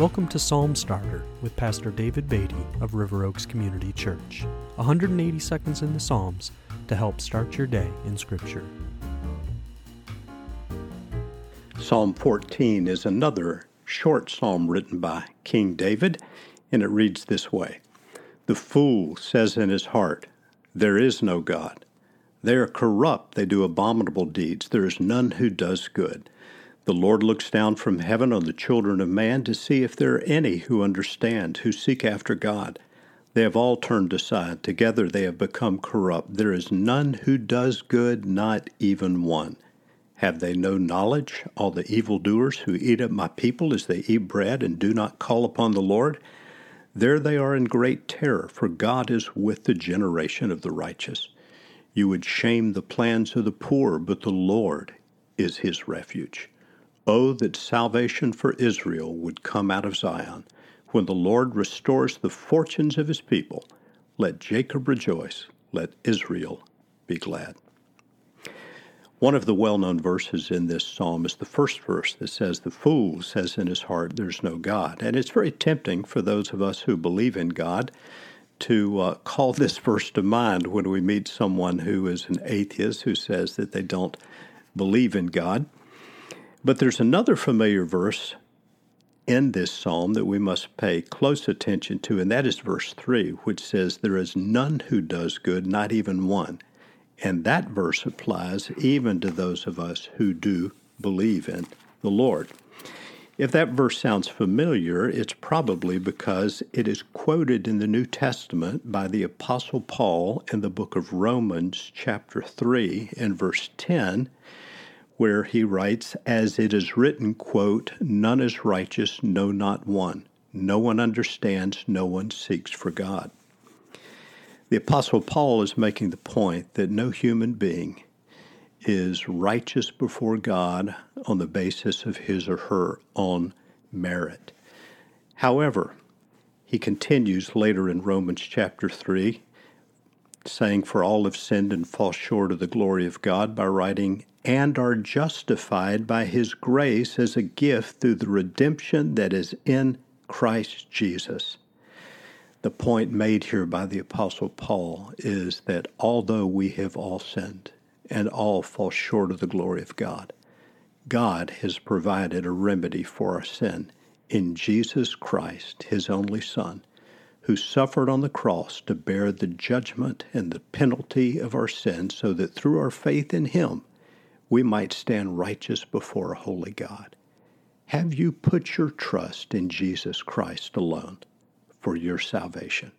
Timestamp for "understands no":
120.98-122.06